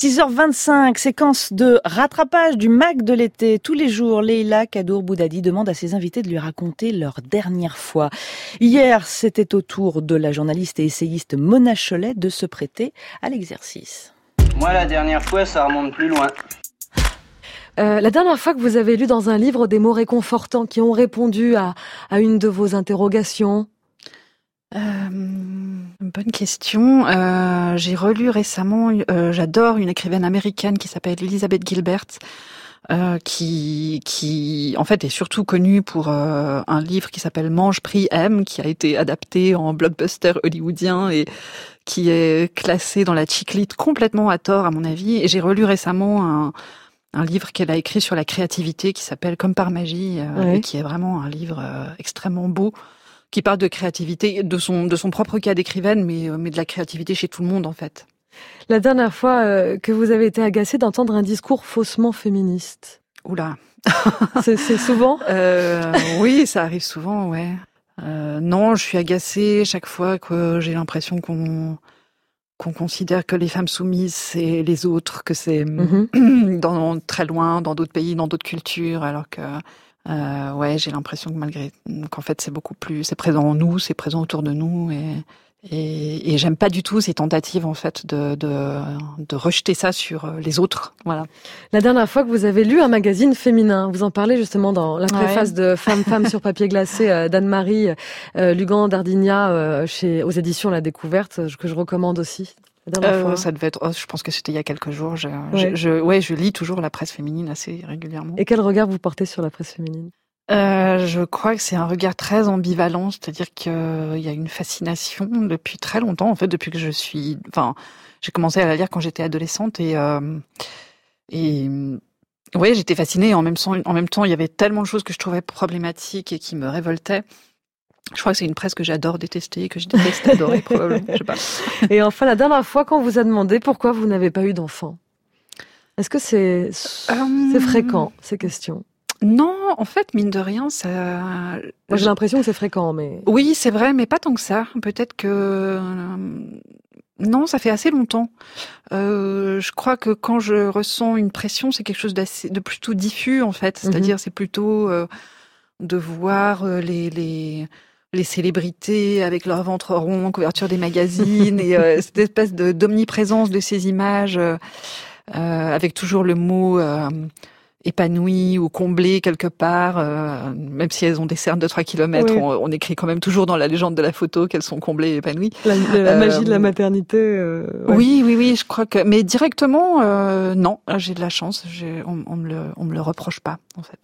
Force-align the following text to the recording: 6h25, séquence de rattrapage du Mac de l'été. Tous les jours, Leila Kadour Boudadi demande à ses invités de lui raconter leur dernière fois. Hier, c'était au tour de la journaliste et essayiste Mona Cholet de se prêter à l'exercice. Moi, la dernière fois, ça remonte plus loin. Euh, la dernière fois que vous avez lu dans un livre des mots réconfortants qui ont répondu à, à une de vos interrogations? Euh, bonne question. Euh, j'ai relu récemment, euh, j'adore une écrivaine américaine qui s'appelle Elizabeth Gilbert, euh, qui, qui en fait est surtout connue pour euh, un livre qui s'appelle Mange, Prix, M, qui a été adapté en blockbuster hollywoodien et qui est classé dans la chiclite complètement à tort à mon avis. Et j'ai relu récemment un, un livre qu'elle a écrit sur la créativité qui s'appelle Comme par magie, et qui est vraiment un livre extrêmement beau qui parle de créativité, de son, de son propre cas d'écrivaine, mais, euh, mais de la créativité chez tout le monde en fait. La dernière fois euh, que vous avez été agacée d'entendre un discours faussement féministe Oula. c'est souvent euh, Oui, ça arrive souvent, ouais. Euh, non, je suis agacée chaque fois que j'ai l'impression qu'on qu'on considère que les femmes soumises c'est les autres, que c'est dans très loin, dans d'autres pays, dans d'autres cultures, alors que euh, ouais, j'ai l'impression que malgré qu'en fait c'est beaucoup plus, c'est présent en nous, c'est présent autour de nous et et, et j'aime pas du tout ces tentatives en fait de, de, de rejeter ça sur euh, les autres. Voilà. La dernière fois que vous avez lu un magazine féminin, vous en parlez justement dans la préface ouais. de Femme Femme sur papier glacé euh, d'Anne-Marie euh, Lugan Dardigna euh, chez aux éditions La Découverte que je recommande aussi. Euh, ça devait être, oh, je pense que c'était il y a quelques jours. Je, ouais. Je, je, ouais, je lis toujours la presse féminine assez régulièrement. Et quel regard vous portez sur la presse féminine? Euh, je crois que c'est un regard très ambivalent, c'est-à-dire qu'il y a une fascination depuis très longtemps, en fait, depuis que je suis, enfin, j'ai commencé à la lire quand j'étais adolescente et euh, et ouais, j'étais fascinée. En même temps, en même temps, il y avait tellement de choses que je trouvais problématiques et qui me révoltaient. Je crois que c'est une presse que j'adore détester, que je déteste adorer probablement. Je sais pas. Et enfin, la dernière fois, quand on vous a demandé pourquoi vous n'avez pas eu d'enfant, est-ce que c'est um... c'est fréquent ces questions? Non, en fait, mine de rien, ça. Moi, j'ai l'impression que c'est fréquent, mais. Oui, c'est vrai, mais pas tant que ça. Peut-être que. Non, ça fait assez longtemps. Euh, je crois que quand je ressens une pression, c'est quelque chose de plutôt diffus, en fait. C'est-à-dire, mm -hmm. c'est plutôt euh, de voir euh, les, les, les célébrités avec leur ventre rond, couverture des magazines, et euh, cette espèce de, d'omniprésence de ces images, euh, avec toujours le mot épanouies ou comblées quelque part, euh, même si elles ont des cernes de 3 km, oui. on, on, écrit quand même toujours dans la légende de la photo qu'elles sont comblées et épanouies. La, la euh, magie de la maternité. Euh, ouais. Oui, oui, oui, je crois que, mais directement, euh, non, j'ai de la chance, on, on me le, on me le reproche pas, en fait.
6h25, 0.00 0.96
séquence 0.96 1.52
de 1.52 1.80
rattrapage 1.84 2.56
du 2.56 2.68
Mac 2.68 3.02
de 3.02 3.14
l'été. 3.14 3.58
Tous 3.58 3.74
les 3.74 3.88
jours, 3.88 4.22
Leila 4.22 4.68
Kadour 4.68 5.02
Boudadi 5.02 5.42
demande 5.42 5.68
à 5.68 5.74
ses 5.74 5.96
invités 5.96 6.22
de 6.22 6.28
lui 6.28 6.38
raconter 6.38 6.92
leur 6.92 7.16
dernière 7.20 7.76
fois. 7.76 8.08
Hier, 8.60 9.04
c'était 9.08 9.56
au 9.56 9.60
tour 9.60 10.00
de 10.00 10.14
la 10.14 10.30
journaliste 10.30 10.78
et 10.78 10.84
essayiste 10.84 11.34
Mona 11.34 11.74
Cholet 11.74 12.14
de 12.14 12.28
se 12.28 12.46
prêter 12.46 12.92
à 13.22 13.28
l'exercice. 13.28 14.14
Moi, 14.60 14.72
la 14.72 14.86
dernière 14.86 15.24
fois, 15.24 15.44
ça 15.44 15.64
remonte 15.66 15.92
plus 15.92 16.06
loin. 16.06 16.28
Euh, 17.80 18.00
la 18.00 18.10
dernière 18.12 18.38
fois 18.38 18.54
que 18.54 18.60
vous 18.60 18.76
avez 18.76 18.96
lu 18.96 19.08
dans 19.08 19.30
un 19.30 19.36
livre 19.36 19.66
des 19.66 19.80
mots 19.80 19.92
réconfortants 19.92 20.66
qui 20.66 20.80
ont 20.80 20.92
répondu 20.92 21.56
à, 21.56 21.74
à 22.08 22.20
une 22.20 22.38
de 22.38 22.46
vos 22.46 22.76
interrogations? 22.76 23.66
Euh, 24.74 25.08
bonne 26.00 26.32
question. 26.32 27.06
Euh, 27.06 27.76
j'ai 27.76 27.94
relu 27.94 28.30
récemment, 28.30 28.90
euh, 29.10 29.32
j'adore 29.32 29.78
une 29.78 29.88
écrivaine 29.88 30.24
américaine 30.24 30.78
qui 30.78 30.88
s'appelle 30.88 31.22
Elizabeth 31.22 31.66
Gilbert, 31.66 32.04
euh, 32.90 33.18
qui, 33.24 34.00
qui 34.04 34.74
en 34.78 34.84
fait 34.84 35.04
est 35.04 35.08
surtout 35.08 35.44
connue 35.44 35.82
pour 35.82 36.08
euh, 36.08 36.60
un 36.66 36.80
livre 36.80 37.10
qui 37.10 37.20
s'appelle 37.20 37.50
Mange, 37.50 37.80
Prix, 37.80 38.08
M, 38.10 38.44
qui 38.44 38.60
a 38.60 38.66
été 38.66 38.96
adapté 38.96 39.54
en 39.54 39.74
blockbuster 39.74 40.34
hollywoodien 40.42 41.10
et 41.10 41.24
qui 41.84 42.10
est 42.10 42.54
classé 42.54 43.04
dans 43.04 43.14
la 43.14 43.24
chiclite 43.24 43.74
complètement 43.74 44.28
à 44.28 44.38
tort 44.38 44.66
à 44.66 44.70
mon 44.70 44.84
avis. 44.84 45.16
Et 45.16 45.28
j'ai 45.28 45.40
relu 45.40 45.64
récemment 45.64 46.24
un, 46.24 46.52
un 47.14 47.24
livre 47.24 47.52
qu'elle 47.52 47.70
a 47.70 47.76
écrit 47.76 48.02
sur 48.02 48.14
la 48.14 48.26
créativité 48.26 48.92
qui 48.92 49.02
s'appelle 49.02 49.38
Comme 49.38 49.54
par 49.54 49.70
magie, 49.70 50.18
et 50.52 50.60
qui 50.60 50.76
est 50.76 50.82
vraiment 50.82 51.22
un 51.22 51.30
livre 51.30 51.62
extrêmement 51.98 52.48
beau 52.50 52.74
qui 53.30 53.42
parle 53.42 53.58
de 53.58 53.68
créativité, 53.68 54.42
de 54.42 54.58
son, 54.58 54.86
de 54.86 54.96
son 54.96 55.10
propre 55.10 55.38
cas 55.38 55.54
d'écrivaine, 55.54 56.04
mais, 56.04 56.30
euh, 56.30 56.38
mais 56.38 56.50
de 56.50 56.56
la 56.56 56.64
créativité 56.64 57.14
chez 57.14 57.28
tout 57.28 57.42
le 57.42 57.48
monde 57.48 57.66
en 57.66 57.72
fait. 57.72 58.06
La 58.68 58.80
dernière 58.80 59.14
fois 59.14 59.42
euh, 59.44 59.78
que 59.78 59.92
vous 59.92 60.10
avez 60.10 60.26
été 60.26 60.42
agacée 60.42 60.78
d'entendre 60.78 61.14
un 61.14 61.22
discours 61.22 61.64
faussement 61.64 62.12
féministe 62.12 63.02
Oula. 63.24 63.56
c'est 64.42 64.56
souvent 64.78 65.18
euh, 65.28 65.92
Oui, 66.20 66.46
ça 66.46 66.62
arrive 66.62 66.82
souvent, 66.82 67.28
ouais. 67.28 67.54
Euh, 68.02 68.40
non, 68.40 68.74
je 68.74 68.82
suis 68.82 68.98
agacée 68.98 69.64
chaque 69.64 69.86
fois 69.86 70.18
que 70.18 70.60
j'ai 70.60 70.74
l'impression 70.74 71.20
qu'on 71.20 71.78
qu'on 72.58 72.72
considère 72.72 73.24
que 73.24 73.36
les 73.36 73.46
femmes 73.46 73.68
soumises 73.68 74.14
c'est 74.14 74.64
les 74.64 74.84
autres, 74.84 75.22
que 75.22 75.34
c'est 75.34 75.64
dans 76.14 76.98
très 77.00 77.24
loin, 77.24 77.62
dans 77.62 77.74
d'autres 77.74 77.92
pays, 77.92 78.16
dans 78.16 78.26
d'autres 78.26 78.46
cultures, 78.46 79.04
alors 79.04 79.28
que 79.28 79.40
euh, 80.08 80.52
ouais, 80.52 80.78
j'ai 80.78 80.90
l'impression 80.90 81.30
que 81.30 81.36
malgré 81.36 81.72
qu'en 82.10 82.22
fait 82.22 82.40
c'est 82.40 82.50
beaucoup 82.50 82.74
plus, 82.74 83.04
c'est 83.04 83.16
présent 83.16 83.44
en 83.44 83.54
nous, 83.54 83.78
c'est 83.78 83.94
présent 83.94 84.20
autour 84.20 84.42
de 84.42 84.52
nous 84.52 84.90
et 84.90 85.22
et, 85.70 86.34
et 86.34 86.38
j'aime 86.38 86.56
pas 86.56 86.68
du 86.68 86.84
tout 86.84 87.00
ces 87.00 87.14
tentatives 87.14 87.66
en 87.66 87.74
fait 87.74 88.06
de, 88.06 88.36
de, 88.36 88.78
de 89.18 89.36
rejeter 89.36 89.74
ça 89.74 89.90
sur 89.90 90.24
euh, 90.24 90.38
les 90.40 90.60
autres. 90.60 90.94
Voilà. 91.04 91.24
La 91.72 91.80
dernière 91.80 92.08
fois 92.08 92.22
que 92.22 92.28
vous 92.28 92.44
avez 92.44 92.62
lu 92.62 92.80
un 92.80 92.86
magazine 92.86 93.34
féminin, 93.34 93.90
vous 93.92 94.04
en 94.04 94.12
parlez 94.12 94.36
justement 94.36 94.72
dans 94.72 94.98
la 94.98 95.08
préface 95.08 95.48
ouais. 95.50 95.54
de 95.54 95.74
Femme 95.74 96.04
Femme 96.04 96.28
sur 96.28 96.40
papier 96.40 96.68
glacé 96.68 97.10
euh, 97.10 97.28
d'Anne-Marie 97.28 97.88
euh, 98.36 98.54
Lugan 98.54 98.86
Dardigna 98.86 99.50
euh, 99.50 99.86
chez 99.86 100.22
aux 100.22 100.30
éditions 100.30 100.70
La 100.70 100.80
Découverte 100.80 101.40
que 101.58 101.66
je 101.66 101.74
recommande 101.74 102.20
aussi. 102.20 102.54
Euh, 103.04 103.36
ça 103.36 103.52
devait 103.52 103.68
être, 103.68 103.78
oh, 103.82 103.90
je 103.92 104.06
pense 104.06 104.22
que 104.22 104.30
c'était 104.30 104.52
il 104.52 104.54
y 104.54 104.58
a 104.58 104.62
quelques 104.62 104.90
jours. 104.90 105.16
Je, 105.16 105.28
ouais. 105.28 105.70
Je, 105.70 105.74
je, 105.74 106.00
ouais, 106.00 106.20
je 106.20 106.34
lis 106.34 106.52
toujours 106.52 106.80
la 106.80 106.90
presse 106.90 107.12
féminine 107.12 107.48
assez 107.48 107.82
régulièrement. 107.86 108.34
Et 108.36 108.44
quel 108.44 108.60
regard 108.60 108.88
vous 108.88 108.98
portez 108.98 109.26
sur 109.26 109.42
la 109.42 109.50
presse 109.50 109.72
féminine? 109.72 110.10
Euh, 110.50 111.06
je 111.06 111.22
crois 111.24 111.54
que 111.54 111.60
c'est 111.60 111.76
un 111.76 111.86
regard 111.86 112.16
très 112.16 112.48
ambivalent, 112.48 113.10
c'est-à-dire 113.10 113.52
qu'il 113.54 113.72
y 114.18 114.28
a 114.28 114.32
une 114.32 114.48
fascination 114.48 115.26
depuis 115.26 115.76
très 115.76 116.00
longtemps, 116.00 116.30
en 116.30 116.34
fait, 116.34 116.48
depuis 116.48 116.70
que 116.70 116.78
je 116.78 116.88
suis, 116.90 117.36
enfin, 117.48 117.74
j'ai 118.22 118.32
commencé 118.32 118.60
à 118.60 118.66
la 118.66 118.74
lire 118.76 118.88
quand 118.88 119.00
j'étais 119.00 119.22
adolescente 119.22 119.78
et 119.78 119.96
euh, 119.96 120.38
et 121.30 121.68
ouais, 122.54 122.74
j'étais 122.74 122.94
fascinée. 122.94 123.34
En 123.34 123.42
même 123.42 123.58
temps, 123.58 123.74
en 123.84 123.92
même 123.92 124.08
temps, 124.08 124.24
il 124.24 124.30
y 124.30 124.32
avait 124.32 124.48
tellement 124.48 124.80
de 124.80 124.86
choses 124.86 125.02
que 125.02 125.12
je 125.12 125.18
trouvais 125.18 125.42
problématiques 125.42 126.32
et 126.32 126.38
qui 126.38 126.56
me 126.56 126.66
révoltaient. 126.66 127.24
Je 128.14 128.20
crois 128.20 128.32
que 128.32 128.38
c'est 128.38 128.44
une 128.44 128.54
presse 128.54 128.74
que 128.74 128.84
j'adore 128.84 129.18
détester, 129.18 129.68
que 129.68 129.80
je 129.80 129.88
déteste 129.88 130.28
adorer 130.28 130.60
probablement. 130.60 131.04
Je 131.12 131.18
sais 131.18 131.24
pas. 131.24 131.34
Et 131.90 132.02
enfin, 132.02 132.26
la 132.26 132.36
dernière 132.36 132.66
fois, 132.66 132.84
quand 132.84 132.98
on 132.98 133.02
vous 133.02 133.18
a 133.18 133.24
demandé 133.24 133.60
pourquoi 133.60 133.92
vous 133.92 134.06
n'avez 134.06 134.30
pas 134.30 134.44
eu 134.44 134.54
d'enfant, 134.54 134.98
est-ce 135.98 136.08
que 136.10 136.18
c'est 136.18 136.70
um... 137.10 137.50
c'est 137.52 137.60
fréquent 137.60 138.12
ces 138.20 138.38
questions? 138.38 138.84
Non, 139.20 139.56
en 139.76 139.84
fait, 139.84 140.14
mine 140.14 140.30
de 140.30 140.38
rien, 140.38 140.70
ça. 140.70 140.88
Moi, 141.88 141.96
j'ai 141.96 142.04
l'impression 142.04 142.38
que 142.38 142.44
c'est 142.44 142.52
fréquent, 142.52 142.92
mais. 142.92 143.20
Oui, 143.26 143.54
c'est 143.54 143.70
vrai, 143.72 143.92
mais 143.92 144.06
pas 144.06 144.18
tant 144.18 144.32
que 144.32 144.40
ça. 144.40 144.68
Peut-être 144.80 145.14
que. 145.14 145.80
Non, 147.18 147.48
ça 147.48 147.58
fait 147.58 147.70
assez 147.70 147.90
longtemps. 147.90 148.30
Euh, 148.92 149.58
je 149.60 149.72
crois 149.72 149.96
que 149.96 150.10
quand 150.10 150.38
je 150.38 150.68
ressens 150.68 151.16
une 151.16 151.32
pression, 151.32 151.72
c'est 151.72 151.82
quelque 151.82 151.98
chose 151.98 152.14
de 152.14 152.60
plutôt 152.60 152.94
diffus, 152.94 153.42
en 153.42 153.50
fait. 153.50 153.76
C'est-à-dire, 153.76 154.14
mm 154.14 154.18
-hmm. 154.18 154.22
c'est 154.22 154.30
plutôt 154.30 154.88
euh, 154.88 155.08
de 155.80 155.96
voir 155.96 156.62
euh, 156.62 156.80
les, 156.80 157.10
les, 157.10 157.66
les 158.12 158.24
célébrités 158.24 159.22
avec 159.22 159.46
leur 159.46 159.62
ventre 159.62 159.94
rond, 159.94 160.30
couverture 160.32 160.68
des 160.68 160.78
magazines, 160.78 161.60
et 161.60 161.76
euh, 161.76 162.00
cette 162.00 162.18
espèce 162.18 162.54
de, 162.54 162.72
d'omniprésence 162.72 163.50
de 163.50 163.60
ces 163.60 163.88
images, 163.88 164.38
euh, 164.38 164.56
avec 165.28 165.94
toujours 165.94 166.24
le 166.24 166.34
mot 166.34 166.78
épanouies 167.84 168.58
ou 168.58 168.68
comblées 168.68 169.20
quelque 169.20 169.46
part, 169.46 169.98
euh, 169.98 170.52
même 170.54 170.90
si 170.90 171.06
elles 171.06 171.20
ont 171.20 171.26
des 171.26 171.36
cernes 171.36 171.58
de 171.58 171.68
3 171.68 171.84
km, 171.84 172.34
oui. 172.34 172.40
on, 172.40 172.64
on, 172.64 172.70
écrit 172.70 172.96
quand 172.96 173.06
même 173.06 173.20
toujours 173.20 173.46
dans 173.46 173.56
la 173.56 173.68
légende 173.68 173.94
de 173.94 174.02
la 174.02 174.12
photo 174.12 174.46
qu'elles 174.46 174.62
sont 174.62 174.80
comblées 174.80 175.10
et 175.10 175.16
épanouies. 175.16 175.50
La, 175.64 175.74
la 175.74 175.80
euh, 175.94 176.18
magie 176.18 176.44
de 176.44 176.50
la 176.50 176.58
maternité. 176.58 177.18
Euh, 177.18 177.66
ouais. 177.86 177.96
Oui, 177.96 178.22
oui, 178.24 178.36
oui, 178.36 178.56
je 178.56 178.64
crois 178.64 178.86
que, 178.86 179.02
mais 179.02 179.22
directement, 179.22 180.00
euh, 180.02 180.54
non, 180.54 180.80
j'ai 180.96 181.14
de 181.14 181.20
la 181.20 181.30
chance, 181.30 181.64
on, 182.06 182.24
on 182.26 182.36
me 182.36 182.48
le, 182.48 182.60
on 182.76 182.84
me 182.84 182.94
le 182.94 183.00
reproche 183.00 183.40
pas, 183.40 183.58
en 183.76 183.82
fait. 183.82 183.98